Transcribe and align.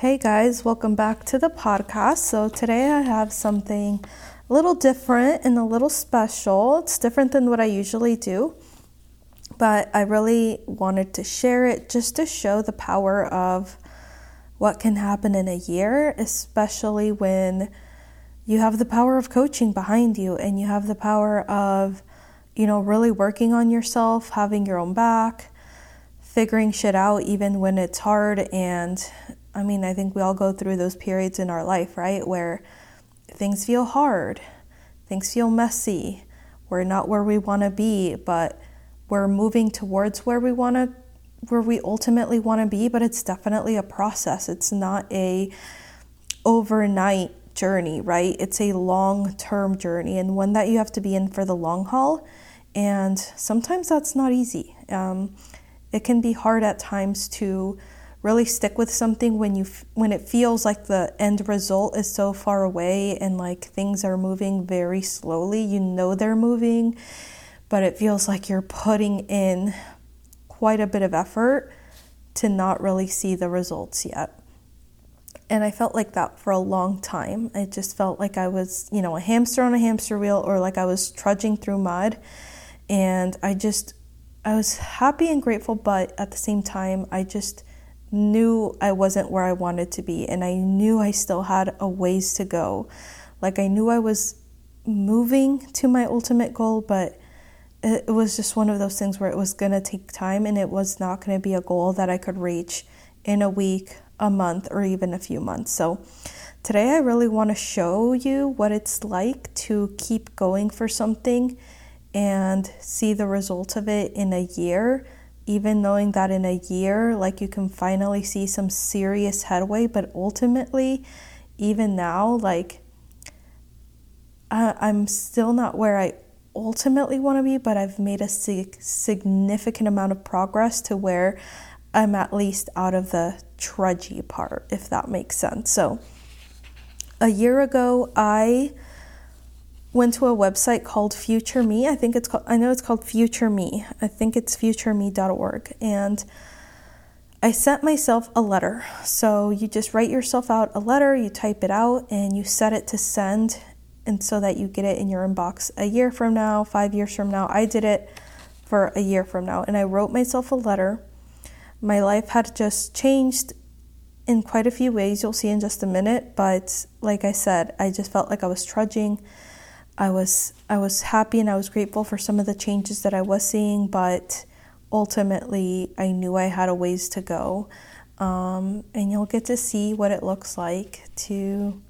Hey 0.00 0.16
guys, 0.16 0.64
welcome 0.64 0.94
back 0.94 1.24
to 1.24 1.38
the 1.38 1.50
podcast. 1.50 2.20
So 2.20 2.48
today 2.48 2.90
I 2.90 3.02
have 3.02 3.34
something 3.34 4.02
a 4.48 4.52
little 4.54 4.74
different 4.74 5.44
and 5.44 5.58
a 5.58 5.62
little 5.62 5.90
special. 5.90 6.78
It's 6.78 6.98
different 6.98 7.32
than 7.32 7.50
what 7.50 7.60
I 7.60 7.66
usually 7.66 8.16
do, 8.16 8.54
but 9.58 9.90
I 9.92 10.00
really 10.00 10.60
wanted 10.64 11.12
to 11.12 11.22
share 11.22 11.66
it 11.66 11.90
just 11.90 12.16
to 12.16 12.24
show 12.24 12.62
the 12.62 12.72
power 12.72 13.26
of 13.26 13.76
what 14.56 14.80
can 14.80 14.96
happen 14.96 15.34
in 15.34 15.48
a 15.48 15.58
year, 15.58 16.14
especially 16.16 17.12
when 17.12 17.70
you 18.46 18.58
have 18.58 18.78
the 18.78 18.86
power 18.86 19.18
of 19.18 19.28
coaching 19.28 19.70
behind 19.74 20.16
you 20.16 20.34
and 20.34 20.58
you 20.58 20.66
have 20.66 20.86
the 20.86 20.94
power 20.94 21.42
of, 21.42 22.02
you 22.56 22.66
know, 22.66 22.80
really 22.80 23.10
working 23.10 23.52
on 23.52 23.70
yourself, 23.70 24.30
having 24.30 24.64
your 24.64 24.78
own 24.78 24.94
back, 24.94 25.52
figuring 26.22 26.72
shit 26.72 26.94
out 26.94 27.20
even 27.20 27.60
when 27.60 27.76
it's 27.76 27.98
hard 27.98 28.38
and 28.50 29.04
I 29.54 29.62
mean, 29.62 29.84
I 29.84 29.94
think 29.94 30.14
we 30.14 30.22
all 30.22 30.34
go 30.34 30.52
through 30.52 30.76
those 30.76 30.96
periods 30.96 31.38
in 31.38 31.50
our 31.50 31.64
life, 31.64 31.96
right? 31.96 32.26
Where 32.26 32.62
things 33.28 33.64
feel 33.64 33.84
hard, 33.84 34.40
things 35.06 35.32
feel 35.32 35.50
messy, 35.50 36.24
we're 36.68 36.84
not 36.84 37.08
where 37.08 37.24
we 37.24 37.36
want 37.36 37.62
to 37.62 37.70
be, 37.70 38.14
but 38.14 38.60
we're 39.08 39.26
moving 39.26 39.70
towards 39.70 40.20
where 40.20 40.38
we 40.38 40.52
want 40.52 40.76
to 40.76 40.94
where 41.48 41.62
we 41.62 41.80
ultimately 41.80 42.38
want 42.38 42.60
to 42.60 42.66
be, 42.66 42.86
but 42.86 43.00
it's 43.00 43.22
definitely 43.22 43.74
a 43.74 43.82
process. 43.82 44.48
It's 44.48 44.70
not 44.70 45.10
a 45.10 45.50
overnight 46.44 47.30
journey, 47.54 48.00
right? 48.00 48.36
It's 48.38 48.60
a 48.60 48.72
long-term 48.74 49.78
journey 49.78 50.18
and 50.18 50.36
one 50.36 50.52
that 50.52 50.68
you 50.68 50.76
have 50.76 50.92
to 50.92 51.00
be 51.00 51.14
in 51.14 51.28
for 51.28 51.46
the 51.46 51.56
long 51.56 51.86
haul. 51.86 52.26
And 52.74 53.18
sometimes 53.18 53.88
that's 53.88 54.14
not 54.14 54.32
easy. 54.32 54.76
Um, 54.90 55.34
it 55.92 56.04
can 56.04 56.20
be 56.20 56.32
hard 56.32 56.62
at 56.62 56.78
times 56.78 57.26
to 57.28 57.78
really 58.22 58.44
stick 58.44 58.76
with 58.76 58.90
something 58.90 59.38
when 59.38 59.54
you 59.54 59.64
when 59.94 60.12
it 60.12 60.28
feels 60.28 60.64
like 60.64 60.86
the 60.86 61.14
end 61.18 61.46
result 61.48 61.96
is 61.96 62.12
so 62.12 62.32
far 62.32 62.62
away 62.62 63.16
and 63.18 63.38
like 63.38 63.64
things 63.64 64.04
are 64.04 64.16
moving 64.16 64.66
very 64.66 65.00
slowly 65.00 65.62
you 65.62 65.80
know 65.80 66.14
they're 66.14 66.36
moving 66.36 66.96
but 67.68 67.82
it 67.82 67.96
feels 67.96 68.28
like 68.28 68.48
you're 68.48 68.62
putting 68.62 69.20
in 69.20 69.72
quite 70.48 70.80
a 70.80 70.86
bit 70.86 71.02
of 71.02 71.14
effort 71.14 71.72
to 72.34 72.48
not 72.48 72.80
really 72.80 73.06
see 73.06 73.34
the 73.34 73.48
results 73.48 74.04
yet 74.04 74.40
and 75.48 75.64
I 75.64 75.72
felt 75.72 75.96
like 75.96 76.12
that 76.12 76.38
for 76.38 76.52
a 76.52 76.60
long 76.60 77.00
time. 77.00 77.50
I 77.56 77.64
just 77.64 77.96
felt 77.96 78.20
like 78.20 78.38
I 78.38 78.46
was, 78.46 78.88
you 78.92 79.02
know, 79.02 79.16
a 79.16 79.20
hamster 79.20 79.64
on 79.64 79.74
a 79.74 79.80
hamster 79.80 80.16
wheel 80.16 80.40
or 80.46 80.60
like 80.60 80.78
I 80.78 80.84
was 80.84 81.10
trudging 81.10 81.56
through 81.56 81.78
mud. 81.78 82.18
And 82.88 83.36
I 83.42 83.54
just, 83.54 83.94
I 84.44 84.54
was 84.54 84.78
happy 84.78 85.28
and 85.28 85.42
grateful, 85.42 85.74
but 85.74 86.14
at 86.16 86.30
the 86.30 86.36
same 86.36 86.62
time, 86.62 87.04
I 87.10 87.24
just 87.24 87.64
knew 88.12 88.76
I 88.80 88.92
wasn't 88.92 89.30
where 89.30 89.44
I 89.44 89.52
wanted 89.52 89.92
to 89.92 90.02
be 90.02 90.28
and 90.28 90.44
I 90.44 90.54
knew 90.54 90.98
I 90.98 91.10
still 91.10 91.42
had 91.42 91.74
a 91.78 91.88
ways 91.88 92.34
to 92.34 92.44
go. 92.44 92.88
Like 93.40 93.58
I 93.58 93.68
knew 93.68 93.88
I 93.88 93.98
was 93.98 94.36
moving 94.86 95.60
to 95.72 95.88
my 95.88 96.04
ultimate 96.04 96.52
goal, 96.52 96.80
but 96.80 97.18
it 97.82 98.10
was 98.10 98.36
just 98.36 98.56
one 98.56 98.68
of 98.68 98.78
those 98.78 98.98
things 98.98 99.18
where 99.18 99.30
it 99.30 99.36
was 99.36 99.54
going 99.54 99.72
to 99.72 99.80
take 99.80 100.12
time 100.12 100.44
and 100.44 100.58
it 100.58 100.68
was 100.68 101.00
not 101.00 101.24
going 101.24 101.38
to 101.38 101.42
be 101.42 101.54
a 101.54 101.60
goal 101.60 101.92
that 101.94 102.10
I 102.10 102.18
could 102.18 102.36
reach 102.36 102.84
in 103.24 103.42
a 103.42 103.48
week, 103.48 103.96
a 104.18 104.28
month, 104.28 104.68
or 104.70 104.82
even 104.82 105.14
a 105.14 105.18
few 105.18 105.40
months. 105.40 105.70
So 105.72 106.04
today 106.62 106.90
I 106.90 106.98
really 106.98 107.28
want 107.28 107.50
to 107.50 107.54
show 107.54 108.12
you 108.12 108.48
what 108.48 108.72
it's 108.72 109.02
like 109.04 109.52
to 109.54 109.94
keep 109.96 110.34
going 110.36 110.68
for 110.68 110.88
something 110.88 111.56
and 112.12 112.70
see 112.80 113.14
the 113.14 113.26
result 113.26 113.76
of 113.76 113.88
it 113.88 114.12
in 114.14 114.32
a 114.32 114.42
year 114.56 115.06
even 115.50 115.82
knowing 115.82 116.12
that 116.12 116.30
in 116.30 116.44
a 116.44 116.60
year, 116.68 117.16
like 117.16 117.40
you 117.40 117.48
can 117.48 117.68
finally 117.68 118.22
see 118.22 118.46
some 118.46 118.70
serious 118.70 119.42
headway, 119.44 119.88
but 119.88 120.08
ultimately, 120.14 121.02
even 121.58 121.96
now, 121.96 122.36
like 122.36 122.80
I, 124.48 124.76
I'm 124.80 125.08
still 125.08 125.52
not 125.52 125.76
where 125.76 125.98
I 125.98 126.14
ultimately 126.54 127.18
want 127.18 127.38
to 127.38 127.42
be, 127.42 127.58
but 127.58 127.76
I've 127.76 127.98
made 127.98 128.20
a 128.20 128.28
sig- 128.28 128.76
significant 128.80 129.88
amount 129.88 130.12
of 130.12 130.22
progress 130.22 130.80
to 130.82 130.96
where 130.96 131.36
I'm 131.92 132.14
at 132.14 132.32
least 132.32 132.68
out 132.76 132.94
of 132.94 133.10
the 133.10 133.42
trudgy 133.58 134.26
part, 134.26 134.68
if 134.70 134.88
that 134.88 135.08
makes 135.08 135.36
sense. 135.36 135.72
So, 135.72 135.98
a 137.20 137.28
year 137.28 137.60
ago, 137.60 138.12
I 138.14 138.72
went 139.92 140.14
to 140.14 140.26
a 140.26 140.36
website 140.36 140.84
called 140.84 141.12
Future 141.12 141.62
Me. 141.62 141.88
I 141.88 141.94
think 141.94 142.14
it's 142.14 142.28
called, 142.28 142.44
I 142.46 142.56
know 142.56 142.70
it's 142.70 142.82
called 142.82 143.04
Future 143.04 143.50
Me. 143.50 143.84
I 144.00 144.06
think 144.06 144.36
it's 144.36 144.56
futureme.org. 144.56 145.72
And 145.80 146.24
I 147.42 147.52
sent 147.52 147.82
myself 147.82 148.28
a 148.36 148.40
letter. 148.40 148.84
So 149.02 149.50
you 149.50 149.66
just 149.66 149.92
write 149.94 150.10
yourself 150.10 150.50
out 150.50 150.70
a 150.74 150.80
letter, 150.80 151.16
you 151.16 151.30
type 151.30 151.64
it 151.64 151.70
out, 151.70 152.06
and 152.10 152.36
you 152.36 152.44
set 152.44 152.72
it 152.72 152.86
to 152.88 152.98
send, 152.98 153.62
and 154.06 154.22
so 154.22 154.40
that 154.40 154.56
you 154.56 154.68
get 154.68 154.84
it 154.84 154.98
in 154.98 155.08
your 155.08 155.26
inbox 155.26 155.70
a 155.76 155.86
year 155.86 156.12
from 156.12 156.34
now, 156.34 156.64
five 156.64 156.94
years 156.94 157.14
from 157.14 157.30
now. 157.30 157.48
I 157.50 157.66
did 157.66 157.84
it 157.84 158.10
for 158.64 158.92
a 158.94 159.00
year 159.00 159.24
from 159.24 159.46
now, 159.46 159.64
and 159.66 159.76
I 159.76 159.84
wrote 159.84 160.12
myself 160.12 160.52
a 160.52 160.54
letter. 160.54 161.02
My 161.80 162.00
life 162.00 162.28
had 162.28 162.54
just 162.54 162.94
changed 162.94 163.54
in 164.26 164.42
quite 164.42 164.66
a 164.66 164.70
few 164.70 164.92
ways, 164.92 165.22
you'll 165.22 165.32
see 165.32 165.48
in 165.48 165.58
just 165.58 165.82
a 165.82 165.86
minute, 165.86 166.36
but 166.36 166.86
like 167.00 167.24
I 167.24 167.32
said, 167.32 167.74
I 167.80 167.90
just 167.90 168.12
felt 168.12 168.28
like 168.30 168.44
I 168.44 168.46
was 168.46 168.64
trudging 168.64 169.20
I 170.00 170.08
was 170.10 170.54
I 170.70 170.78
was 170.78 171.02
happy 171.02 171.40
and 171.40 171.50
I 171.50 171.56
was 171.56 171.68
grateful 171.68 172.04
for 172.04 172.16
some 172.16 172.40
of 172.40 172.46
the 172.46 172.54
changes 172.54 173.02
that 173.02 173.12
I 173.12 173.20
was 173.20 173.46
seeing, 173.46 173.86
but 173.86 174.46
ultimately 174.90 175.92
I 175.98 176.10
knew 176.10 176.36
I 176.36 176.46
had 176.46 176.70
a 176.70 176.74
ways 176.74 177.10
to 177.10 177.20
go. 177.20 177.68
Um, 178.16 178.84
and 178.94 179.12
you'll 179.12 179.26
get 179.26 179.44
to 179.46 179.58
see 179.58 179.92
what 179.92 180.10
it 180.10 180.22
looks 180.22 180.56
like 180.56 181.04
to 181.26 181.82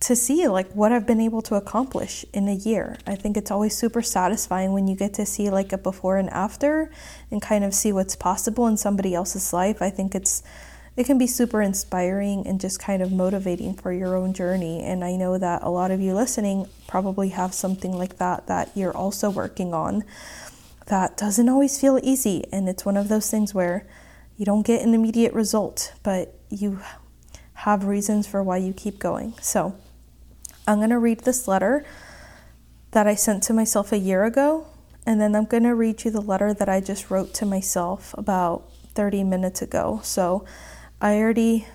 to 0.00 0.14
see 0.14 0.46
like 0.48 0.70
what 0.72 0.92
I've 0.92 1.06
been 1.06 1.20
able 1.20 1.40
to 1.42 1.54
accomplish 1.54 2.26
in 2.34 2.46
a 2.46 2.54
year. 2.54 2.98
I 3.06 3.14
think 3.14 3.38
it's 3.38 3.50
always 3.50 3.74
super 3.74 4.02
satisfying 4.02 4.72
when 4.72 4.86
you 4.86 4.96
get 4.96 5.14
to 5.14 5.24
see 5.24 5.48
like 5.48 5.72
a 5.72 5.78
before 5.78 6.18
and 6.18 6.28
after 6.28 6.90
and 7.30 7.40
kind 7.40 7.64
of 7.64 7.72
see 7.72 7.90
what's 7.90 8.16
possible 8.16 8.66
in 8.66 8.76
somebody 8.76 9.14
else's 9.14 9.54
life. 9.54 9.80
I 9.80 9.88
think 9.88 10.14
it's 10.14 10.42
it 10.96 11.06
can 11.06 11.18
be 11.18 11.26
super 11.26 11.60
inspiring 11.60 12.46
and 12.46 12.60
just 12.60 12.78
kind 12.78 13.02
of 13.02 13.10
motivating 13.10 13.74
for 13.74 13.92
your 13.92 14.16
own 14.16 14.32
journey. 14.32 14.80
And 14.80 15.04
I 15.04 15.16
know 15.16 15.38
that 15.38 15.62
a 15.62 15.70
lot 15.70 15.90
of 15.90 16.00
you 16.00 16.14
listening 16.14 16.68
probably 16.86 17.30
have 17.30 17.52
something 17.52 17.92
like 17.92 18.18
that 18.18 18.46
that 18.46 18.70
you're 18.76 18.96
also 18.96 19.28
working 19.28 19.74
on 19.74 20.04
that 20.86 21.16
doesn't 21.16 21.48
always 21.48 21.80
feel 21.80 21.98
easy. 22.02 22.44
And 22.52 22.68
it's 22.68 22.84
one 22.84 22.96
of 22.96 23.08
those 23.08 23.30
things 23.30 23.52
where 23.52 23.86
you 24.36 24.44
don't 24.44 24.66
get 24.66 24.82
an 24.82 24.94
immediate 24.94 25.32
result, 25.32 25.94
but 26.02 26.38
you 26.48 26.80
have 27.54 27.84
reasons 27.84 28.26
for 28.26 28.42
why 28.42 28.58
you 28.58 28.72
keep 28.72 28.98
going. 28.98 29.34
So 29.40 29.76
I'm 30.66 30.78
going 30.78 30.90
to 30.90 30.98
read 30.98 31.20
this 31.20 31.48
letter 31.48 31.84
that 32.92 33.06
I 33.08 33.16
sent 33.16 33.42
to 33.44 33.52
myself 33.52 33.90
a 33.90 33.98
year 33.98 34.24
ago. 34.24 34.66
And 35.06 35.20
then 35.20 35.34
I'm 35.34 35.44
going 35.44 35.64
to 35.64 35.74
read 35.74 36.04
you 36.04 36.10
the 36.10 36.20
letter 36.20 36.54
that 36.54 36.68
I 36.68 36.80
just 36.80 37.10
wrote 37.10 37.34
to 37.34 37.46
myself 37.46 38.14
about 38.16 38.70
30 38.94 39.24
minutes 39.24 39.60
ago. 39.60 40.00
So 40.02 40.44
I 41.00 41.18
already 41.18 41.66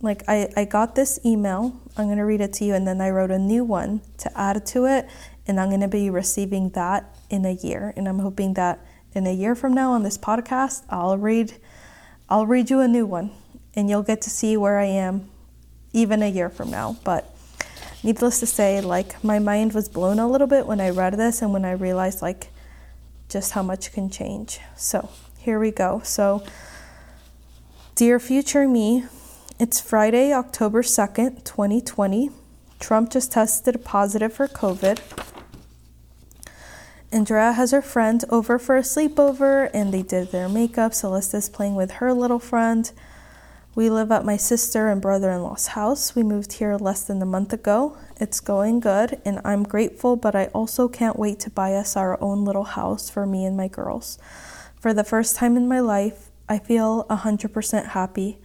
like 0.00 0.24
I, 0.28 0.52
I 0.56 0.64
got 0.64 0.94
this 0.94 1.18
email. 1.24 1.80
I'm 1.96 2.08
gonna 2.08 2.26
read 2.26 2.40
it 2.40 2.52
to 2.54 2.64
you 2.64 2.74
and 2.74 2.86
then 2.86 3.00
I 3.00 3.10
wrote 3.10 3.30
a 3.30 3.38
new 3.38 3.64
one 3.64 4.00
to 4.18 4.38
add 4.38 4.64
to 4.66 4.86
it 4.86 5.08
and 5.46 5.60
I'm 5.60 5.70
gonna 5.70 5.88
be 5.88 6.10
receiving 6.10 6.70
that 6.70 7.16
in 7.30 7.44
a 7.44 7.52
year. 7.52 7.92
And 7.96 8.08
I'm 8.08 8.18
hoping 8.18 8.54
that 8.54 8.80
in 9.14 9.26
a 9.26 9.32
year 9.32 9.54
from 9.54 9.74
now 9.74 9.92
on 9.92 10.02
this 10.02 10.18
podcast 10.18 10.84
I'll 10.88 11.18
read 11.18 11.54
I'll 12.28 12.46
read 12.46 12.70
you 12.70 12.80
a 12.80 12.88
new 12.88 13.06
one 13.06 13.30
and 13.74 13.88
you'll 13.88 14.02
get 14.02 14.22
to 14.22 14.30
see 14.30 14.56
where 14.56 14.78
I 14.78 14.86
am 14.86 15.28
even 15.92 16.22
a 16.22 16.28
year 16.28 16.48
from 16.48 16.70
now. 16.70 16.96
But 17.04 17.34
needless 18.02 18.40
to 18.40 18.46
say, 18.46 18.80
like 18.80 19.22
my 19.22 19.38
mind 19.38 19.72
was 19.72 19.88
blown 19.88 20.18
a 20.18 20.28
little 20.28 20.46
bit 20.46 20.66
when 20.66 20.80
I 20.80 20.90
read 20.90 21.14
this 21.14 21.42
and 21.42 21.52
when 21.52 21.64
I 21.64 21.72
realized 21.72 22.22
like 22.22 22.48
just 23.28 23.52
how 23.52 23.62
much 23.62 23.92
can 23.92 24.10
change. 24.10 24.60
So 24.76 25.08
here 25.38 25.58
we 25.58 25.70
go. 25.70 26.00
So 26.04 26.44
Dear 27.94 28.18
future 28.18 28.66
me, 28.66 29.04
it's 29.58 29.78
Friday, 29.78 30.32
October 30.32 30.80
2nd, 30.80 31.44
2020. 31.44 32.30
Trump 32.80 33.10
just 33.10 33.32
tested 33.32 33.84
positive 33.84 34.32
for 34.32 34.48
COVID. 34.48 34.98
Andrea 37.12 37.52
has 37.52 37.70
her 37.72 37.82
friend 37.82 38.24
over 38.30 38.58
for 38.58 38.78
a 38.78 38.80
sleepover 38.80 39.68
and 39.74 39.92
they 39.92 40.00
did 40.00 40.32
their 40.32 40.48
makeup. 40.48 40.94
Celeste's 40.94 41.50
playing 41.50 41.74
with 41.74 41.90
her 42.00 42.14
little 42.14 42.38
friend. 42.38 42.90
We 43.74 43.90
live 43.90 44.10
at 44.10 44.24
my 44.24 44.38
sister 44.38 44.88
and 44.88 45.02
brother 45.02 45.30
in 45.30 45.42
law's 45.42 45.68
house. 45.68 46.16
We 46.16 46.22
moved 46.22 46.54
here 46.54 46.76
less 46.76 47.04
than 47.04 47.20
a 47.20 47.26
month 47.26 47.52
ago. 47.52 47.98
It's 48.16 48.40
going 48.40 48.80
good 48.80 49.20
and 49.26 49.38
I'm 49.44 49.64
grateful, 49.64 50.16
but 50.16 50.34
I 50.34 50.46
also 50.46 50.88
can't 50.88 51.18
wait 51.18 51.40
to 51.40 51.50
buy 51.50 51.74
us 51.74 51.94
our 51.94 52.18
own 52.22 52.46
little 52.46 52.64
house 52.64 53.10
for 53.10 53.26
me 53.26 53.44
and 53.44 53.54
my 53.54 53.68
girls. 53.68 54.18
For 54.80 54.94
the 54.94 55.04
first 55.04 55.36
time 55.36 55.58
in 55.58 55.68
my 55.68 55.80
life, 55.80 56.30
I 56.48 56.58
feel 56.58 57.04
100% 57.04 57.88
happy. 57.88 58.38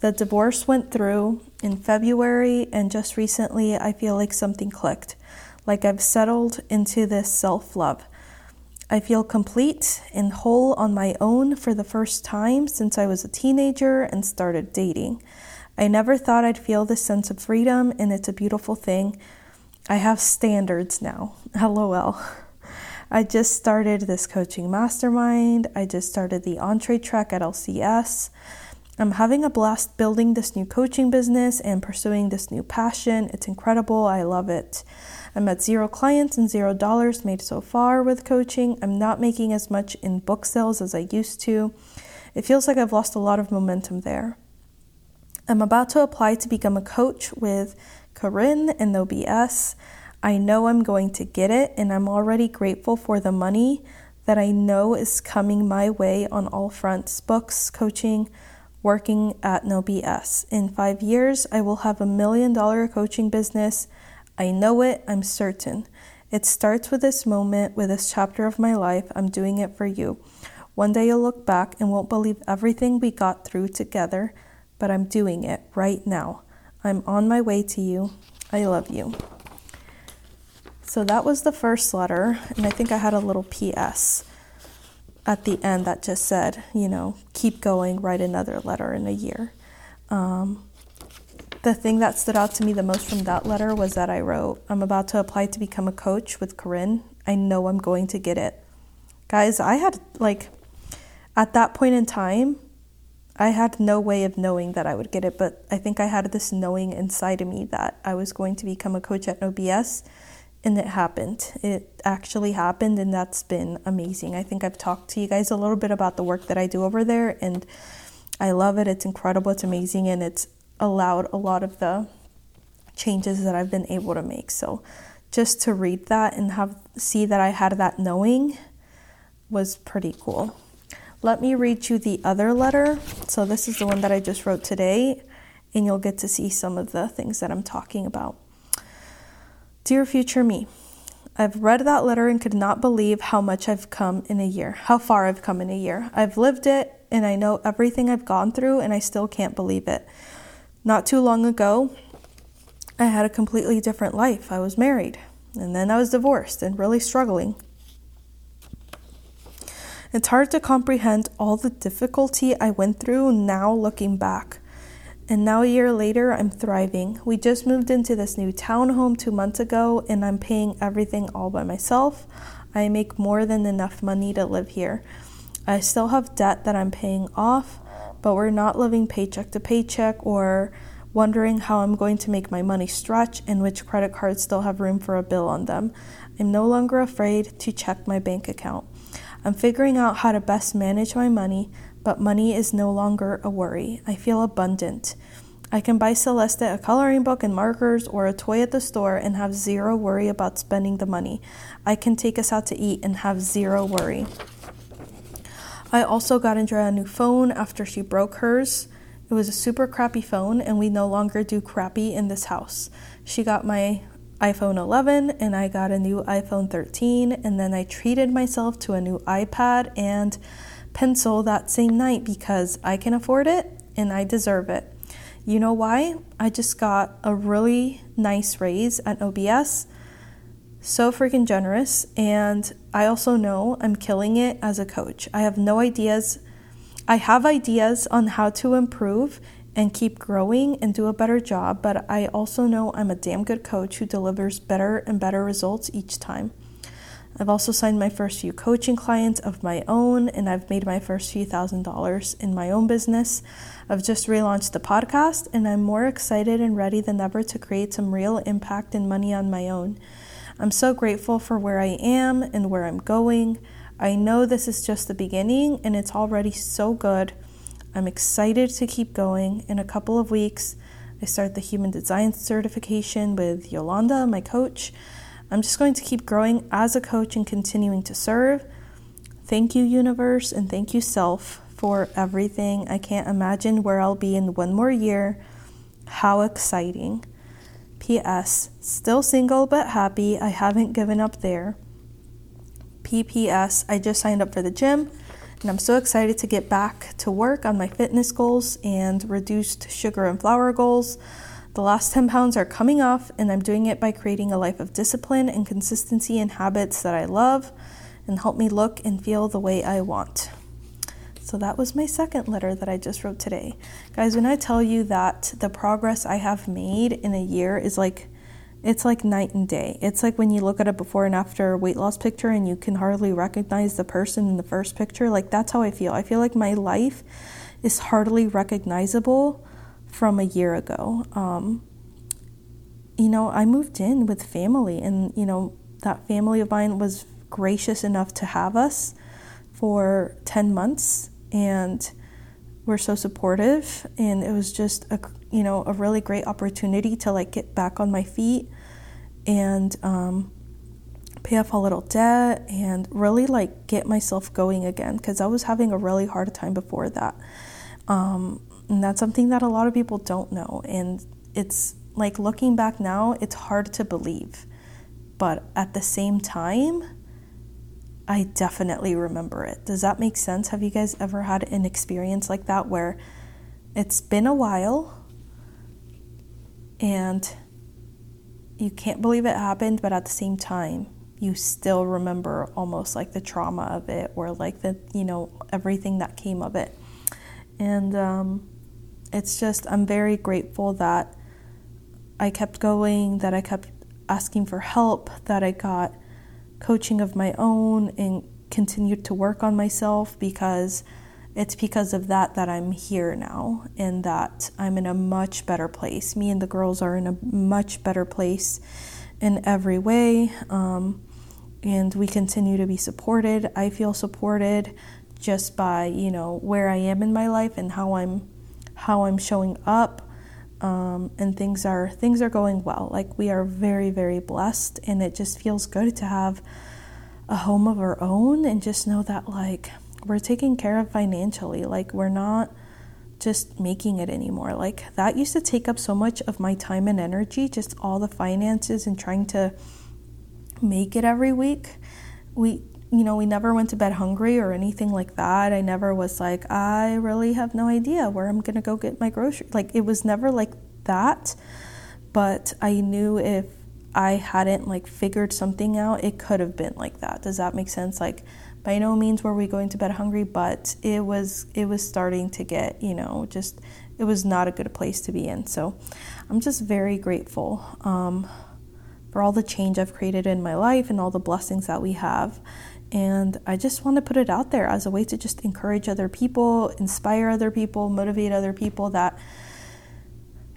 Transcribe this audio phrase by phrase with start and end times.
[0.00, 5.16] The divorce went through in February, and just recently I feel like something clicked.
[5.66, 8.04] Like I've settled into this self love.
[8.90, 13.22] I feel complete and whole on my own for the first time since I was
[13.22, 15.22] a teenager and started dating.
[15.76, 19.20] I never thought I'd feel this sense of freedom, and it's a beautiful thing.
[19.88, 21.34] I have standards now.
[21.60, 22.18] LOL.
[23.10, 25.66] I just started this coaching mastermind.
[25.74, 28.28] I just started the EntreTrack at LCS.
[28.98, 33.30] I'm having a blast building this new coaching business and pursuing this new passion.
[33.32, 34.04] It's incredible.
[34.04, 34.84] I love it.
[35.34, 38.78] I'm at zero clients and zero dollars made so far with coaching.
[38.82, 41.72] I'm not making as much in book sales as I used to.
[42.34, 44.36] It feels like I've lost a lot of momentum there.
[45.48, 47.74] I'm about to apply to become a coach with
[48.12, 49.76] Corinne and OBS.
[50.22, 53.84] I know I'm going to get it, and I'm already grateful for the money
[54.24, 58.28] that I know is coming my way on all fronts books, coaching,
[58.82, 60.44] working at No BS.
[60.50, 63.88] In five years, I will have a million dollar coaching business
[64.38, 65.88] I know it, I'm certain.
[66.30, 69.10] It starts with this moment, with this chapter of my life.
[69.16, 70.22] I'm doing it for you.
[70.76, 74.32] One day you'll look back and won't believe everything we got through together,
[74.78, 76.42] but I'm doing it right now.
[76.84, 78.12] I'm on my way to you.
[78.52, 79.14] I love you.
[80.88, 84.24] So that was the first letter, and I think I had a little PS
[85.26, 89.10] at the end that just said, you know, keep going, write another letter in a
[89.10, 89.52] year.
[90.08, 90.64] Um,
[91.62, 94.20] the thing that stood out to me the most from that letter was that I
[94.20, 97.02] wrote, I'm about to apply to become a coach with Corinne.
[97.26, 98.58] I know I'm going to get it.
[99.28, 100.48] Guys, I had, like,
[101.36, 102.56] at that point in time,
[103.36, 106.06] I had no way of knowing that I would get it, but I think I
[106.06, 109.42] had this knowing inside of me that I was going to become a coach at
[109.42, 110.02] OBS,
[110.64, 111.52] and it happened.
[111.62, 114.34] It actually happened, and that's been amazing.
[114.34, 116.66] I think I've talked to you guys a little bit about the work that I
[116.66, 117.64] do over there, and
[118.40, 118.88] I love it.
[118.88, 120.48] It's incredible, it's amazing, and it's
[120.80, 122.08] allowed a lot of the
[122.96, 124.50] changes that I've been able to make.
[124.50, 124.82] So
[125.30, 128.58] just to read that and have see that I had that knowing
[129.50, 130.58] was pretty cool.
[131.22, 132.98] Let me read you the other letter.
[133.26, 135.22] So this is the one that I just wrote today
[135.74, 138.36] and you'll get to see some of the things that I'm talking about.
[139.88, 140.66] Dear future me,
[141.38, 144.72] I've read that letter and could not believe how much I've come in a year,
[144.72, 146.10] how far I've come in a year.
[146.12, 149.88] I've lived it and I know everything I've gone through and I still can't believe
[149.88, 150.06] it.
[150.84, 151.96] Not too long ago,
[152.98, 154.52] I had a completely different life.
[154.52, 155.18] I was married,
[155.54, 157.54] and then I was divorced and really struggling.
[160.12, 164.58] It's hard to comprehend all the difficulty I went through now looking back.
[165.30, 167.20] And now, a year later, I'm thriving.
[167.22, 171.50] We just moved into this new townhome two months ago, and I'm paying everything all
[171.50, 172.26] by myself.
[172.74, 175.04] I make more than enough money to live here.
[175.66, 177.78] I still have debt that I'm paying off,
[178.22, 180.72] but we're not living paycheck to paycheck or
[181.12, 184.80] wondering how I'm going to make my money stretch and which credit cards still have
[184.80, 185.92] room for a bill on them.
[186.40, 188.86] I'm no longer afraid to check my bank account.
[189.44, 191.70] I'm figuring out how to best manage my money,
[192.08, 194.00] but money is no longer a worry.
[194.06, 195.14] I feel abundant.
[195.70, 199.18] I can buy Celeste a coloring book and markers or a toy at the store
[199.18, 201.42] and have zero worry about spending the money.
[201.84, 204.24] I can take us out to eat and have zero worry.
[205.92, 208.88] I also got Andrea a new phone after she broke hers.
[209.28, 212.88] It was a super crappy phone, and we no longer do crappy in this house.
[213.22, 214.00] She got my
[214.40, 218.94] iPhone 11, and I got a new iPhone 13, and then I treated myself to
[218.94, 220.38] a new iPad and
[220.98, 224.92] pencil that same night because I can afford it and I deserve it.
[225.46, 226.16] You know why?
[226.40, 229.86] I just got a really nice raise at OBS
[230.80, 232.08] so freaking generous.
[232.16, 235.28] And I also know I'm killing it as a coach.
[235.32, 236.40] I have no ideas.
[237.06, 239.40] I have ideas on how to improve
[239.76, 243.44] and keep growing and do a better job, but I also know I'm a damn
[243.44, 246.50] good coach who delivers better and better results each time.
[247.40, 250.98] I've also signed my first few coaching clients of my own, and I've made my
[250.98, 253.42] first few thousand dollars in my own business.
[253.88, 257.94] I've just relaunched the podcast, and I'm more excited and ready than ever to create
[257.94, 259.98] some real impact and money on my own.
[260.58, 263.58] I'm so grateful for where I am and where I'm going.
[264.00, 267.32] I know this is just the beginning and it's already so good.
[267.94, 269.64] I'm excited to keep going.
[269.68, 270.74] In a couple of weeks,
[271.22, 274.92] I start the human design certification with Yolanda, my coach.
[275.50, 278.64] I'm just going to keep growing as a coach and continuing to serve.
[279.44, 282.86] Thank you, universe, and thank you, self, for everything.
[282.88, 285.38] I can't imagine where I'll be in one more year.
[286.06, 287.24] How exciting!
[287.98, 288.70] P.S.
[288.80, 290.38] Still single but happy.
[290.38, 291.76] I haven't given up there.
[293.02, 293.84] P.P.S.
[293.88, 295.10] I just signed up for the gym
[295.62, 299.90] and I'm so excited to get back to work on my fitness goals and reduced
[299.90, 301.18] sugar and flour goals.
[301.78, 304.80] The last 10 pounds are coming off, and I'm doing it by creating a life
[304.80, 307.70] of discipline and consistency and habits that I love.
[308.26, 310.50] and help me look and feel the way I want.
[311.40, 313.76] So that was my second letter that I just wrote today.
[314.16, 317.96] Guys, when I tell you that the progress I have made in a year is
[317.96, 318.26] like
[318.82, 320.00] it's like night and day.
[320.02, 322.74] It's like when you look at a before and after weight loss picture and you
[322.74, 325.30] can hardly recognize the person in the first picture.
[325.30, 326.12] Like that's how I feel.
[326.12, 327.22] I feel like my life
[327.84, 329.64] is hardly recognizable
[330.08, 331.24] from a year ago.
[331.32, 331.82] Um,
[333.16, 337.26] you know, I moved in with family, and you know, that family of mine was
[337.50, 339.14] gracious enough to have us
[339.72, 342.10] for 10 months and
[342.84, 345.18] were so supportive and it was just a
[345.50, 348.68] you know a really great opportunity to like get back on my feet
[349.46, 350.52] and um,
[351.42, 355.62] pay off a little debt and really like get myself going again because I was
[355.62, 357.34] having a really hard time before that.
[358.06, 360.82] Um, and that's something that a lot of people don't know.
[360.84, 364.66] And it's like looking back now, it's hard to believe.
[365.36, 367.02] But at the same time,
[368.26, 369.84] I definitely remember it.
[369.86, 370.68] Does that make sense?
[370.68, 373.18] Have you guys ever had an experience like that where
[373.94, 375.26] it's been a while
[377.00, 377.48] and
[378.76, 381.06] you can't believe it happened, but at the same time,
[381.38, 386.18] you still remember almost like the trauma of it or like the, you know, everything
[386.18, 386.96] that came of it.
[387.78, 388.68] And um,
[389.32, 391.34] it's just, I'm very grateful that
[392.40, 393.88] I kept going, that I kept
[394.28, 396.14] asking for help, that I got
[396.80, 401.02] coaching of my own and continued to work on myself because
[401.54, 405.88] it's because of that that I'm here now and that I'm in a much better
[405.88, 406.36] place.
[406.36, 408.80] Me and the girls are in a much better place
[409.40, 410.52] in every way.
[410.70, 411.22] Um,
[411.82, 413.70] and we continue to be supported.
[413.74, 414.94] I feel supported
[415.40, 418.48] just by, you know, where I am in my life and how I'm
[418.98, 420.24] how I'm showing up.
[420.80, 423.08] Um, and things are things are going well.
[423.10, 426.62] Like we are very very blessed, and it just feels good to have
[427.48, 429.90] a home of our own and just know that like
[430.24, 431.84] we're taken care of financially.
[431.84, 432.72] Like, we're not
[433.40, 434.74] just making it anymore.
[434.74, 438.18] Like, that used to take up so much of my time and energy, just all
[438.18, 439.74] the finances and trying to
[440.82, 441.96] make it every week.
[442.54, 445.72] We, you know, we never went to bed hungry or anything like that.
[445.72, 449.18] I never was like, I really have no idea where I'm going to go get
[449.20, 449.72] my groceries.
[449.72, 450.72] Like, it was never like
[451.04, 451.54] that.
[452.32, 453.66] But I knew if
[454.14, 457.42] I hadn't like figured something out, it could have been like that.
[457.42, 458.20] Does that make sense?
[458.20, 458.42] Like,
[458.82, 462.50] by no means were we going to bed hungry, but it was it was starting
[462.50, 463.80] to get, you know, just
[464.18, 465.66] it was not a good place to be in.
[465.66, 465.98] So
[466.48, 468.48] I'm just very grateful um,
[469.32, 472.12] for all the change I've created in my life and all the blessings that we
[472.12, 472.60] have.
[473.10, 476.08] And I just want to put it out there as a way to just encourage
[476.08, 479.38] other people, inspire other people, motivate other people that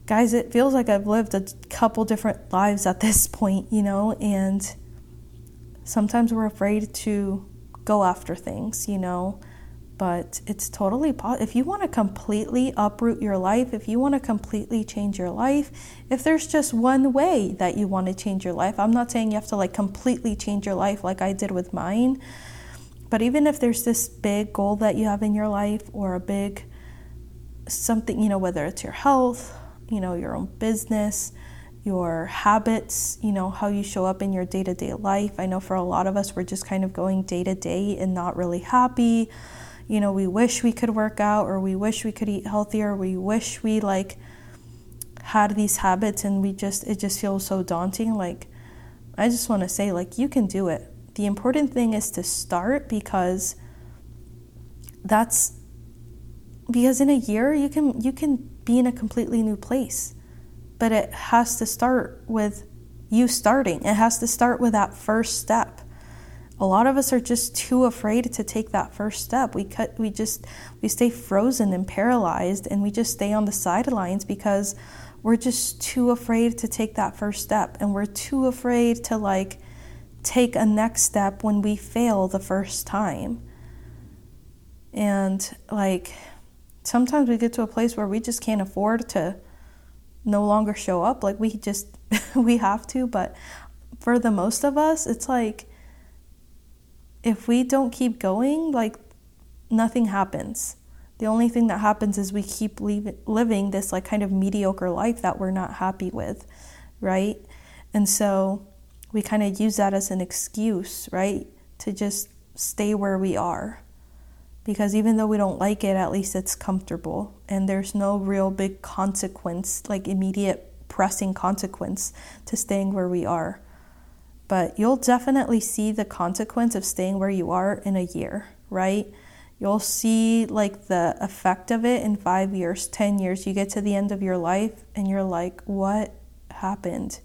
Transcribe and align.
guys, 0.06 0.34
it 0.34 0.52
feels 0.52 0.74
like 0.74 0.90
I've 0.90 1.08
lived 1.08 1.34
a 1.34 1.46
couple 1.70 2.04
different 2.06 2.52
lives 2.52 2.86
at 2.86 3.00
this 3.02 3.28
point, 3.28 3.72
you 3.72 3.82
know, 3.82 4.14
and 4.14 4.76
sometimes 5.84 6.34
we're 6.34 6.46
afraid 6.46 6.94
to 6.96 7.50
go 7.86 8.04
after 8.04 8.36
things, 8.36 8.88
you 8.88 8.98
know. 8.98 9.40
But 10.02 10.42
it's 10.48 10.68
totally 10.68 11.14
possible. 11.14 11.44
If 11.44 11.56
you 11.56 11.64
want 11.64 11.84
to 11.84 11.88
completely 11.88 12.74
uproot 12.76 13.22
your 13.22 13.38
life, 13.38 13.72
if 13.72 13.88
you 13.88 14.00
want 14.00 14.16
to 14.16 14.20
completely 14.20 14.84
change 14.84 15.20
your 15.20 15.30
life, 15.30 15.70
if 16.10 16.24
there's 16.24 16.48
just 16.48 16.74
one 16.74 17.14
way 17.14 17.56
that 17.60 17.78
you 17.78 17.88
want 17.88 18.08
to 18.08 18.16
change 18.16 18.44
your 18.44 18.56
life, 18.56 18.80
I'm 18.80 18.90
not 18.90 19.12
saying 19.12 19.30
you 19.30 19.36
have 19.36 19.46
to 19.50 19.56
like 19.56 19.74
completely 19.74 20.36
change 20.36 20.66
your 20.66 20.74
life 20.74 21.04
like 21.04 21.22
I 21.22 21.34
did 21.34 21.52
with 21.52 21.72
mine. 21.72 22.20
But 23.12 23.22
even 23.22 23.46
if 23.46 23.60
there's 23.60 23.84
this 23.84 24.10
big 24.10 24.52
goal 24.54 24.76
that 24.78 24.96
you 24.96 25.06
have 25.06 25.22
in 25.22 25.36
your 25.36 25.48
life 25.48 25.84
or 25.94 26.16
a 26.16 26.20
big 26.20 26.64
something, 27.68 28.20
you 28.20 28.28
know, 28.28 28.40
whether 28.40 28.66
it's 28.66 28.82
your 28.82 28.94
health, 28.94 29.56
you 29.88 30.02
know, 30.02 30.16
your 30.16 30.36
own 30.36 30.48
business, 30.58 31.32
your 31.84 32.26
habits, 32.26 33.20
you 33.22 33.32
know, 33.32 33.52
how 33.52 33.68
you 33.68 33.84
show 33.84 34.06
up 34.06 34.24
in 34.24 34.34
your 34.34 34.46
day 34.46 34.64
to 34.64 34.74
day 34.74 34.96
life. 34.96 35.34
I 35.38 35.46
know 35.46 35.60
for 35.60 35.76
a 35.76 35.84
lot 35.84 36.08
of 36.08 36.18
us, 36.18 36.36
we're 36.36 36.42
just 36.42 36.66
kind 36.66 36.84
of 36.84 36.92
going 36.92 37.22
day 37.22 37.44
to 37.44 37.54
day 37.54 38.00
and 38.00 38.16
not 38.16 38.36
really 38.36 38.62
happy. 38.62 39.30
You 39.88 40.00
know, 40.00 40.12
we 40.12 40.28
wish 40.28 40.64
we 40.64 40.74
could 40.74 40.92
work 40.92 41.20
out 41.20 41.46
or 41.46 41.60
we 41.60 41.76
wish 41.76 42.06
we 42.06 42.12
could 42.12 42.30
eat 42.30 42.48
healthier. 42.48 42.96
We 42.96 43.18
wish 43.18 43.64
we 43.64 43.80
like 43.80 44.18
had 45.24 45.56
these 45.56 45.78
habits 45.78 46.24
and 46.24 46.42
we 46.42 46.54
just, 46.54 46.86
it 46.86 47.00
just 47.00 47.20
feels 47.20 47.46
so 47.46 47.64
daunting. 47.64 48.16
Like, 48.16 48.48
I 49.18 49.30
just 49.30 49.50
want 49.50 49.62
to 49.64 49.70
say, 49.70 49.92
like, 49.92 50.18
you 50.18 50.30
can 50.30 50.48
do 50.48 50.68
it. 50.68 50.88
The 51.16 51.26
important 51.26 51.74
thing 51.74 51.94
is 51.94 52.10
to 52.12 52.24
start 52.24 52.88
because 52.88 53.56
that's 55.04 55.54
because 56.70 57.02
in 57.02 57.10
a 57.10 57.16
year 57.16 57.54
you 57.54 57.68
can 57.68 58.00
you 58.00 58.14
can 58.14 58.38
be 58.64 58.78
in 58.80 58.86
a 58.86 58.92
completely 58.92 59.42
new 59.42 59.58
place 59.58 60.14
but 60.82 60.92
it 60.92 61.14
has 61.14 61.58
to 61.58 61.66
start 61.68 62.24
with 62.28 62.68
you 63.12 63.28
starting. 63.28 63.84
It 63.84 63.94
has 63.94 64.18
to 64.18 64.26
start 64.26 64.60
with 64.60 64.72
that 64.72 64.96
first 64.96 65.40
step. 65.40 65.82
A 66.62 66.66
lot 66.66 66.86
of 66.86 66.96
us 66.96 67.12
are 67.12 67.20
just 67.20 67.56
too 67.56 67.86
afraid 67.86 68.32
to 68.34 68.44
take 68.44 68.70
that 68.70 68.94
first 68.94 69.26
step. 69.26 69.56
We 69.56 69.64
cut 69.64 69.98
we 69.98 70.12
just 70.12 70.46
we 70.80 70.90
stay 70.90 71.10
frozen 71.10 71.74
and 71.74 71.88
paralyzed 71.88 72.68
and 72.70 72.84
we 72.84 72.92
just 72.92 73.12
stay 73.12 73.34
on 73.34 73.46
the 73.46 73.52
sidelines 73.52 74.26
because 74.26 74.76
we're 75.24 75.38
just 75.38 75.82
too 75.82 76.12
afraid 76.12 76.60
to 76.60 76.68
take 76.68 76.94
that 76.96 77.16
first 77.16 77.42
step 77.42 77.78
and 77.80 77.96
we're 77.96 78.06
too 78.06 78.46
afraid 78.46 79.04
to 79.06 79.18
like 79.18 79.58
take 80.22 80.56
a 80.56 80.64
next 80.64 81.02
step 81.02 81.44
when 81.44 81.64
we 81.64 81.76
fail 81.76 82.28
the 82.28 82.40
first 82.40 82.86
time. 82.86 83.42
And 84.94 85.58
like 85.72 86.14
sometimes 86.84 87.28
we 87.28 87.40
get 87.40 87.54
to 87.54 87.64
a 87.64 87.68
place 87.68 87.98
where 87.98 88.08
we 88.08 88.20
just 88.20 88.40
can't 88.40 88.62
afford 88.62 89.10
to 89.10 89.36
no 90.24 90.46
longer 90.46 90.76
show 90.76 91.02
up 91.02 91.24
like 91.24 91.40
we 91.40 91.58
just 91.58 91.98
we 92.36 92.58
have 92.58 92.86
to 92.86 93.08
but 93.08 93.36
for 94.00 94.20
the 94.20 94.30
most 94.30 94.64
of 94.64 94.78
us 94.78 95.08
it's 95.08 95.28
like 95.28 95.66
if 97.24 97.48
we 97.48 97.64
don't 97.64 97.92
keep 97.92 98.20
going 98.20 98.72
like 98.72 98.98
nothing 99.70 100.06
happens. 100.06 100.76
The 101.20 101.28
only 101.28 101.50
thing 101.50 101.68
that 101.68 101.80
happens 101.80 102.18
is 102.18 102.34
we 102.34 102.42
keep 102.42 102.82
leave, 102.82 103.14
living 103.28 103.72
this 103.72 103.92
like 103.92 104.06
kind 104.06 104.24
of 104.24 104.32
mediocre 104.32 104.90
life 104.90 105.22
that 105.22 105.38
we're 105.40 105.52
not 105.52 105.76
happy 105.76 106.10
with 106.10 106.48
right? 107.02 107.38
And 107.94 108.08
so 108.08 108.66
we 109.12 109.22
kind 109.22 109.44
of 109.44 109.60
use 109.60 109.76
that 109.76 109.94
as 109.94 110.12
an 110.12 110.22
excuse 110.22 111.10
right 111.12 111.48
to 111.80 111.92
just 111.92 112.30
stay 112.56 112.94
where 112.94 113.18
we 113.18 113.36
are. 113.36 113.82
Because 114.64 114.94
even 114.94 115.18
though 115.18 115.26
we 115.26 115.38
don't 115.38 115.58
like 115.58 115.84
it, 115.84 115.98
at 115.98 116.12
least 116.12 116.36
it's 116.36 116.56
comfortable. 116.56 117.36
And 117.50 117.68
there's 117.68 117.96
no 117.96 118.18
real 118.18 118.52
big 118.52 118.84
consequence, 118.84 119.82
like 119.90 120.08
immediate 120.08 120.72
pressing 120.88 121.34
consequence 121.34 122.14
to 122.46 122.56
staying 122.56 122.94
where 122.94 123.10
we 123.10 123.26
are. 123.26 123.60
But 124.52 124.78
you'll 124.78 124.98
definitely 124.98 125.62
see 125.62 125.94
the 125.94 126.04
consequence 126.04 126.76
of 126.76 126.84
staying 126.84 127.18
where 127.18 127.30
you 127.30 127.52
are 127.52 127.76
in 127.86 127.96
a 127.96 128.04
year, 128.04 128.50
right? 128.70 129.08
You'll 129.60 129.80
see 129.80 130.46
like 130.46 130.88
the 130.88 131.16
effect 131.22 131.72
of 131.72 131.86
it 131.86 132.04
in 132.04 132.18
five 132.18 132.54
years, 132.54 132.90
10 132.90 133.18
years. 133.20 133.48
You 133.48 133.54
get 133.54 133.70
to 133.70 133.80
the 133.80 133.96
end 133.96 134.12
of 134.12 134.22
your 134.22 134.36
life 134.36 134.84
and 134.94 135.08
you're 135.08 135.24
like, 135.24 135.62
what 135.64 136.14
happened? 136.50 137.22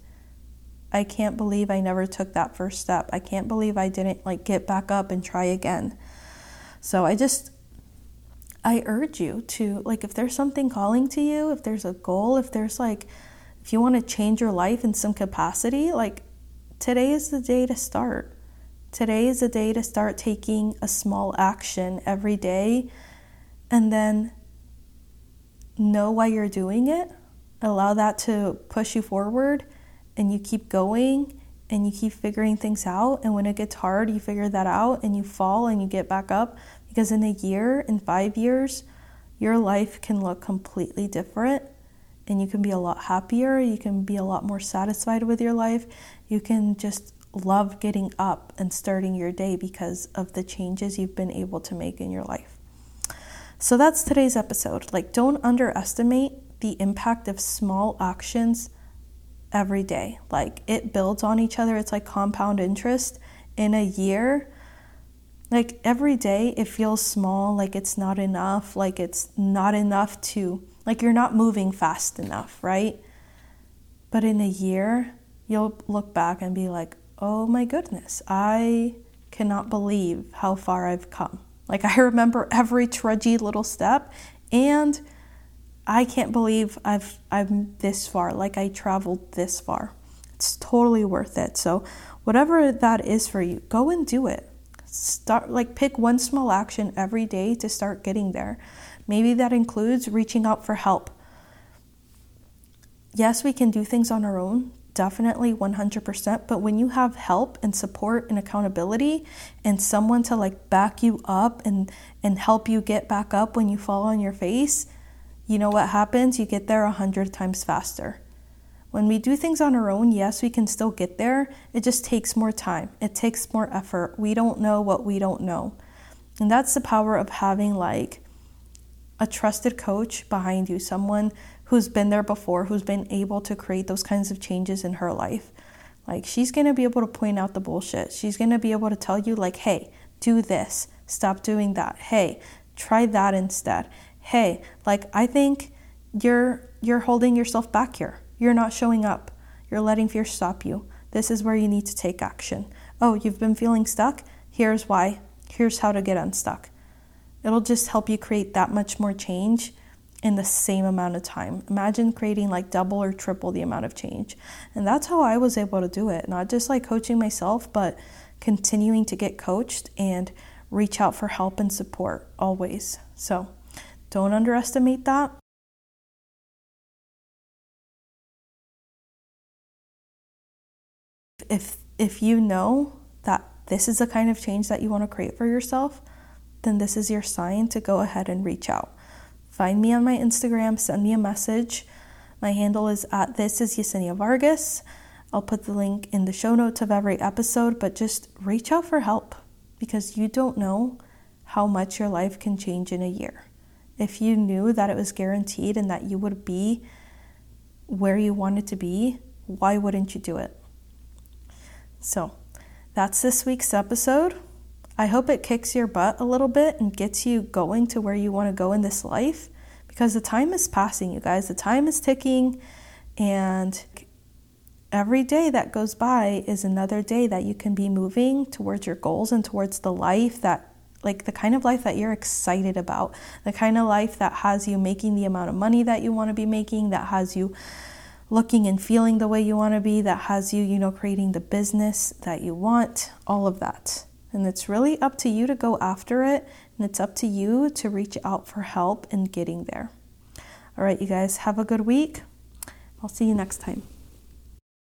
I 0.93 1.03
can't 1.03 1.35
believe 1.35 1.69
I 1.69 1.81
never 1.81 2.07
took 2.07 2.31
that 2.31 2.55
first 2.55 2.79
step. 2.79 3.09
I 3.11 3.19
can't 3.19 3.49
believe 3.49 3.77
I 3.77 3.89
didn't 3.89 4.25
like 4.25 4.45
get 4.45 4.65
back 4.65 4.89
up 4.89 5.11
and 5.11 5.21
try 5.21 5.43
again. 5.43 5.97
So 6.79 7.05
I 7.05 7.17
just 7.17 7.51
I 8.63 8.83
urge 8.85 9.19
you 9.19 9.41
to 9.41 9.81
like 9.83 10.05
if 10.05 10.13
there's 10.13 10.33
something 10.33 10.69
calling 10.69 11.09
to 11.09 11.19
you, 11.19 11.51
if 11.51 11.61
there's 11.61 11.83
a 11.83 11.91
goal, 11.91 12.37
if 12.37 12.53
there's 12.53 12.79
like 12.79 13.05
if 13.61 13.73
you 13.73 13.81
want 13.81 13.95
to 13.95 14.01
change 14.01 14.39
your 14.39 14.53
life 14.53 14.85
in 14.85 14.93
some 14.93 15.13
capacity, 15.13 15.91
like 15.91 16.21
today 16.79 17.11
is 17.11 17.29
the 17.29 17.41
day 17.41 17.65
to 17.65 17.75
start. 17.75 18.33
Today 18.91 19.27
is 19.27 19.41
the 19.41 19.49
day 19.49 19.73
to 19.73 19.83
start 19.83 20.17
taking 20.17 20.75
a 20.81 20.87
small 20.87 21.35
action 21.37 22.01
every 22.05 22.37
day 22.37 22.89
and 23.69 23.91
then 23.91 24.31
know 25.77 26.11
why 26.11 26.27
you're 26.27 26.49
doing 26.49 26.87
it. 26.87 27.11
Allow 27.61 27.93
that 27.95 28.17
to 28.19 28.57
push 28.69 28.95
you 28.95 29.01
forward 29.01 29.65
and 30.15 30.31
you 30.31 30.39
keep 30.39 30.69
going 30.69 31.39
and 31.69 31.85
you 31.85 31.91
keep 31.91 32.13
figuring 32.13 32.57
things 32.57 32.85
out. 32.85 33.21
And 33.23 33.33
when 33.33 33.45
it 33.45 33.55
gets 33.55 33.75
hard, 33.75 34.09
you 34.09 34.19
figure 34.19 34.49
that 34.49 34.67
out 34.67 35.03
and 35.03 35.15
you 35.15 35.23
fall 35.23 35.67
and 35.67 35.81
you 35.81 35.87
get 35.87 36.07
back 36.07 36.31
up 36.31 36.57
because 36.87 37.11
in 37.11 37.23
a 37.23 37.31
year, 37.31 37.81
in 37.81 37.99
five 37.99 38.37
years, 38.37 38.83
your 39.37 39.57
life 39.57 40.01
can 40.01 40.21
look 40.21 40.41
completely 40.41 41.07
different 41.07 41.63
and 42.29 42.41
you 42.41 42.47
can 42.47 42.61
be 42.61 42.71
a 42.71 42.77
lot 42.77 43.05
happier. 43.05 43.59
You 43.59 43.77
can 43.77 44.03
be 44.03 44.17
a 44.17 44.23
lot 44.23 44.43
more 44.43 44.59
satisfied 44.59 45.23
with 45.23 45.41
your 45.41 45.53
life. 45.53 45.85
You 46.27 46.39
can 46.39 46.75
just 46.77 47.13
love 47.33 47.79
getting 47.79 48.13
up 48.17 48.53
and 48.57 48.73
starting 48.73 49.13
your 49.13 49.31
day 49.31 49.55
because 49.55 50.07
of 50.15 50.33
the 50.33 50.43
changes 50.43 50.97
you've 50.97 51.15
been 51.15 51.31
able 51.31 51.59
to 51.61 51.75
make 51.75 51.99
in 51.99 52.11
your 52.11 52.23
life. 52.23 52.57
So 53.59 53.77
that's 53.77 54.03
today's 54.03 54.35
episode. 54.35 54.93
Like, 54.93 55.13
don't 55.13 55.43
underestimate 55.43 56.59
the 56.59 56.75
impact 56.79 57.27
of 57.27 57.39
small 57.39 57.97
actions 57.99 58.69
every 59.51 59.83
day. 59.83 60.19
Like, 60.31 60.61
it 60.67 60.93
builds 60.93 61.23
on 61.23 61.39
each 61.39 61.57
other, 61.59 61.75
it's 61.77 61.91
like 61.91 62.05
compound 62.05 62.59
interest. 62.59 63.19
In 63.55 63.73
a 63.73 63.83
year, 63.83 64.51
like 65.49 65.79
every 65.83 66.15
day, 66.15 66.53
it 66.57 66.67
feels 66.67 67.03
small, 67.03 67.55
like 67.55 67.75
it's 67.75 67.97
not 67.97 68.19
enough, 68.19 68.75
like 68.75 68.99
it's 68.99 69.29
not 69.35 69.73
enough 69.73 70.21
to, 70.21 70.63
like 70.87 71.01
you're 71.01 71.13
not 71.13 71.35
moving 71.35 71.71
fast 71.71 72.17
enough, 72.17 72.57
right? 72.63 72.95
But 74.09 74.23
in 74.23 74.39
a 74.39 74.47
year, 74.47 75.13
you'll 75.45 75.77
look 75.87 76.13
back 76.13 76.41
and 76.41 76.55
be 76.55 76.69
like, 76.69 76.95
oh 77.19 77.45
my 77.45 77.65
goodness, 77.65 78.21
I 78.25 78.95
cannot 79.29 79.69
believe 79.69 80.23
how 80.35 80.55
far 80.55 80.87
I've 80.87 81.09
come. 81.09 81.39
Like, 81.67 81.83
I 81.83 81.97
remember 81.97 82.47
every 82.51 82.87
trudgy 82.87 83.39
little 83.39 83.65
step, 83.65 84.13
and 84.49 85.01
I 85.85 86.05
can't 86.05 86.31
believe 86.31 86.77
I've 86.85 87.19
I'm 87.29 87.75
this 87.79 88.07
far. 88.07 88.33
Like, 88.33 88.57
I 88.57 88.69
traveled 88.69 89.33
this 89.33 89.59
far. 89.59 89.91
It's 90.35 90.55
totally 90.55 91.03
worth 91.03 91.37
it. 91.37 91.57
So, 91.57 91.83
whatever 92.23 92.71
that 92.71 93.05
is 93.05 93.27
for 93.27 93.41
you, 93.41 93.61
go 93.67 93.89
and 93.89 94.07
do 94.07 94.25
it. 94.27 94.49
Start 94.85 95.49
like 95.49 95.75
pick 95.75 95.97
one 95.97 96.17
small 96.17 96.49
action 96.49 96.93
every 96.95 97.25
day 97.25 97.55
to 97.55 97.67
start 97.67 98.05
getting 98.05 98.31
there. 98.31 98.57
Maybe 99.07 99.33
that 99.33 99.53
includes 99.53 100.07
reaching 100.07 100.45
out 100.45 100.65
for 100.65 100.75
help. 100.75 101.09
Yes, 103.13 103.43
we 103.43 103.53
can 103.53 103.71
do 103.71 103.83
things 103.83 104.11
on 104.11 104.25
our 104.25 104.37
own 104.37 104.71
definitely 104.97 105.53
100%. 105.53 106.47
But 106.47 106.57
when 106.57 106.79
you 106.79 106.89
have 106.89 107.15
help 107.15 107.59
and 107.61 107.73
support 107.75 108.27
and 108.29 108.39
accountability 108.39 109.25
and 109.63 109.79
someone 109.79 110.23
to 110.23 110.35
like 110.35 110.71
back 110.71 111.03
you 111.03 111.21
up 111.25 111.63
and, 111.65 111.91
and 112.23 112.39
help 112.39 112.67
you 112.67 112.81
get 112.81 113.07
back 113.07 113.31
up 113.31 113.55
when 113.55 113.69
you 113.69 113.77
fall 113.77 114.03
on 114.03 114.19
your 114.19 114.33
face, 114.33 114.87
you 115.45 115.59
know 115.59 115.69
what 115.69 115.89
happens? 115.89 116.39
You 116.39 116.47
get 116.47 116.65
there 116.65 116.83
a 116.83 116.91
hundred 116.91 117.31
times 117.31 117.63
faster. 117.63 118.21
When 118.89 119.07
we 119.07 119.19
do 119.19 119.35
things 119.35 119.61
on 119.61 119.75
our 119.75 119.91
own, 119.91 120.11
yes, 120.11 120.41
we 120.41 120.49
can 120.49 120.65
still 120.65 120.89
get 120.89 121.19
there. 121.19 121.53
It 121.73 121.83
just 121.83 122.03
takes 122.03 122.35
more 122.35 122.51
time, 122.51 122.89
it 122.99 123.13
takes 123.13 123.53
more 123.53 123.71
effort. 123.71 124.15
We 124.17 124.33
don't 124.33 124.59
know 124.59 124.81
what 124.81 125.05
we 125.05 125.19
don't 125.19 125.41
know. 125.41 125.75
And 126.39 126.49
that's 126.49 126.73
the 126.73 126.81
power 126.81 127.17
of 127.17 127.29
having 127.29 127.75
like 127.75 128.23
a 129.19 129.27
trusted 129.27 129.77
coach 129.77 130.27
behind 130.29 130.69
you, 130.69 130.79
someone 130.79 131.31
who's 131.65 131.89
been 131.89 132.09
there 132.09 132.23
before, 132.23 132.65
who's 132.65 132.83
been 132.83 133.07
able 133.11 133.41
to 133.41 133.55
create 133.55 133.87
those 133.87 134.03
kinds 134.03 134.31
of 134.31 134.39
changes 134.39 134.83
in 134.83 134.93
her 134.93 135.11
life. 135.11 135.51
Like, 136.07 136.25
she's 136.25 136.51
gonna 136.51 136.73
be 136.73 136.83
able 136.83 137.01
to 137.01 137.07
point 137.07 137.37
out 137.37 137.53
the 137.53 137.59
bullshit. 137.59 138.13
She's 138.13 138.37
gonna 138.37 138.59
be 138.59 138.71
able 138.71 138.89
to 138.89 138.95
tell 138.95 139.19
you, 139.19 139.35
like, 139.35 139.57
hey, 139.57 139.91
do 140.19 140.41
this, 140.41 140.87
stop 141.05 141.43
doing 141.43 141.73
that. 141.73 141.97
Hey, 141.97 142.39
try 142.75 143.05
that 143.07 143.33
instead. 143.33 143.89
Hey, 144.19 144.61
like, 144.85 145.05
I 145.13 145.25
think 145.27 145.73
you're 146.13 146.69
you're 146.81 146.99
holding 146.99 147.35
yourself 147.35 147.71
back 147.71 147.95
here. 147.95 148.21
You're 148.37 148.53
not 148.53 148.71
showing 148.71 149.03
up. 149.03 149.31
You're 149.69 149.81
letting 149.81 150.07
fear 150.07 150.25
stop 150.25 150.63
you. 150.63 150.87
This 151.11 151.31
is 151.31 151.43
where 151.43 151.55
you 151.55 151.67
need 151.67 151.85
to 151.87 151.95
take 151.95 152.21
action. 152.21 152.67
Oh, 153.01 153.15
you've 153.15 153.39
been 153.39 153.55
feeling 153.55 153.85
stuck? 153.85 154.23
Here's 154.49 154.87
why. 154.87 155.19
Here's 155.49 155.79
how 155.79 155.91
to 155.91 156.01
get 156.01 156.17
unstuck. 156.17 156.69
It'll 157.47 157.61
just 157.61 157.87
help 157.87 158.09
you 158.09 158.17
create 158.17 158.53
that 158.55 158.71
much 158.71 158.99
more 158.99 159.13
change 159.13 159.71
in 160.21 160.35
the 160.35 160.43
same 160.43 160.83
amount 160.83 161.15
of 161.15 161.23
time. 161.23 161.63
Imagine 161.69 162.11
creating 162.11 162.49
like 162.49 162.69
double 162.69 163.01
or 163.01 163.13
triple 163.13 163.53
the 163.53 163.61
amount 163.61 163.85
of 163.85 163.95
change. 163.95 164.35
And 164.75 164.85
that's 164.85 165.07
how 165.07 165.21
I 165.21 165.37
was 165.37 165.57
able 165.57 165.79
to 165.79 165.87
do 165.87 166.09
it. 166.09 166.27
Not 166.27 166.49
just 166.49 166.67
like 166.67 166.83
coaching 166.83 167.17
myself, 167.17 167.71
but 167.71 167.97
continuing 168.41 169.05
to 169.05 169.15
get 169.15 169.37
coached 169.37 169.89
and 169.97 170.29
reach 170.69 170.99
out 170.99 171.15
for 171.15 171.29
help 171.29 171.57
and 171.57 171.71
support 171.71 172.27
always. 172.37 172.99
So 173.15 173.47
don't 174.09 174.33
underestimate 174.33 175.05
that. 175.05 175.31
If 181.49 181.77
if 181.97 182.21
you 182.21 182.41
know 182.41 182.99
that 183.23 183.49
this 183.67 183.87
is 183.87 183.99
the 183.99 184.07
kind 184.07 184.29
of 184.29 184.37
change 184.37 184.67
that 184.67 184.81
you 184.81 184.89
want 184.89 185.03
to 185.03 185.07
create 185.07 185.37
for 185.37 185.45
yourself, 185.45 186.01
then 186.63 186.77
this 186.77 186.97
is 186.97 187.09
your 187.09 187.21
sign 187.21 187.67
to 187.69 187.79
go 187.79 188.01
ahead 188.01 188.29
and 188.29 188.45
reach 188.45 188.69
out 188.69 188.97
find 189.57 189.81
me 189.81 189.91
on 189.91 190.03
my 190.03 190.15
Instagram, 190.15 190.79
send 190.79 191.01
me 191.01 191.11
a 191.11 191.17
message. 191.17 191.87
My 192.39 192.51
handle 192.51 192.87
is 192.87 193.07
at 193.11 193.37
this 193.37 193.59
is 193.59 193.75
Yesenia 193.75 194.15
Vargas. 194.15 194.83
I'll 195.33 195.41
put 195.41 195.63
the 195.63 195.73
link 195.73 196.07
in 196.11 196.25
the 196.25 196.31
show 196.31 196.53
notes 196.53 196.79
of 196.83 196.91
every 196.91 197.19
episode, 197.19 197.79
but 197.79 197.95
just 197.95 198.29
reach 198.39 198.71
out 198.71 198.85
for 198.85 198.99
help 198.99 199.33
because 199.79 200.15
you 200.15 200.27
don't 200.27 200.59
know 200.59 200.99
how 201.43 201.65
much 201.65 201.99
your 201.99 202.07
life 202.07 202.37
can 202.37 202.55
change 202.55 202.91
in 202.91 203.01
a 203.01 203.09
year. 203.09 203.45
If 203.97 204.21
you 204.21 204.37
knew 204.37 204.73
that 204.73 204.91
it 204.91 204.95
was 204.95 205.11
guaranteed 205.11 205.75
and 205.75 205.89
that 205.89 206.03
you 206.03 206.19
would 206.19 206.45
be 206.45 206.83
where 207.87 208.17
you 208.19 208.35
wanted 208.35 208.67
to 208.67 208.75
be, 208.75 209.17
why 209.47 209.79
wouldn't 209.79 210.13
you 210.13 210.21
do 210.21 210.37
it? 210.37 210.55
So, 211.99 212.35
that's 212.93 213.23
this 213.23 213.43
week's 213.43 213.73
episode. 213.73 214.35
I 214.97 215.05
hope 215.05 215.29
it 215.29 215.43
kicks 215.43 215.75
your 215.75 215.87
butt 215.87 216.19
a 216.19 216.25
little 216.25 216.47
bit 216.47 216.79
and 216.79 216.95
gets 216.95 217.25
you 217.25 217.43
going 217.43 217.87
to 217.87 218.01
where 218.01 218.15
you 218.15 218.31
want 218.31 218.49
to 218.49 218.53
go 218.53 218.73
in 218.73 218.81
this 218.81 219.05
life 219.05 219.49
because 219.87 220.13
the 220.13 220.21
time 220.21 220.53
is 220.53 220.67
passing, 220.67 221.11
you 221.11 221.19
guys. 221.19 221.47
The 221.47 221.53
time 221.53 221.87
is 221.87 221.99
ticking, 221.99 222.61
and 223.17 223.83
every 224.91 225.23
day 225.23 225.49
that 225.49 225.71
goes 225.71 225.93
by 225.95 226.43
is 226.47 226.63
another 226.63 227.01
day 227.01 227.27
that 227.27 227.43
you 227.43 227.53
can 227.53 227.75
be 227.75 227.89
moving 227.89 228.45
towards 228.45 228.87
your 228.87 228.95
goals 228.95 229.31
and 229.31 229.43
towards 229.43 229.79
the 229.79 229.93
life 229.93 230.41
that 230.41 230.73
like 231.03 231.25
the 231.25 231.31
kind 231.31 231.53
of 231.53 231.63
life 231.63 231.83
that 231.83 231.95
you're 231.95 232.11
excited 232.11 232.75
about, 232.75 233.13
the 233.43 233.53
kind 233.53 233.77
of 233.77 233.87
life 233.87 234.17
that 234.17 234.33
has 234.33 234.67
you 234.67 234.79
making 234.79 235.15
the 235.15 235.25
amount 235.25 235.47
of 235.47 235.55
money 235.55 235.83
that 235.83 236.01
you 236.01 236.11
want 236.11 236.29
to 236.29 236.33
be 236.33 236.45
making, 236.45 236.89
that 236.89 237.07
has 237.07 237.35
you 237.35 237.53
looking 238.31 238.65
and 238.65 238.81
feeling 238.81 239.19
the 239.19 239.27
way 239.27 239.39
you 239.39 239.55
want 239.55 239.75
to 239.75 239.79
be, 239.79 240.01
that 240.01 240.21
has 240.21 240.53
you, 240.53 240.63
you 240.63 240.79
know, 240.79 240.91
creating 240.91 241.33
the 241.33 241.39
business 241.39 242.13
that 242.23 242.41
you 242.41 242.55
want, 242.55 243.11
all 243.27 243.45
of 243.45 243.59
that. 243.59 244.06
And 244.33 244.45
it's 244.45 244.67
really 244.67 244.99
up 245.01 245.17
to 245.19 245.29
you 245.29 245.47
to 245.47 245.55
go 245.55 245.77
after 245.79 246.23
it, 246.23 246.47
and 246.77 246.89
it's 246.89 246.99
up 246.99 247.15
to 247.15 247.27
you 247.27 247.69
to 247.71 247.89
reach 247.89 248.17
out 248.23 248.47
for 248.47 248.61
help 248.61 249.07
in 249.11 249.25
getting 249.25 249.63
there. 249.65 249.89
All 250.77 250.83
right, 250.83 251.01
you 251.01 251.07
guys, 251.07 251.37
have 251.37 251.57
a 251.57 251.65
good 251.65 251.81
week. 251.81 252.21
I'll 253.01 253.09
see 253.09 253.25
you 253.25 253.35
next 253.35 253.61
time. 253.61 253.83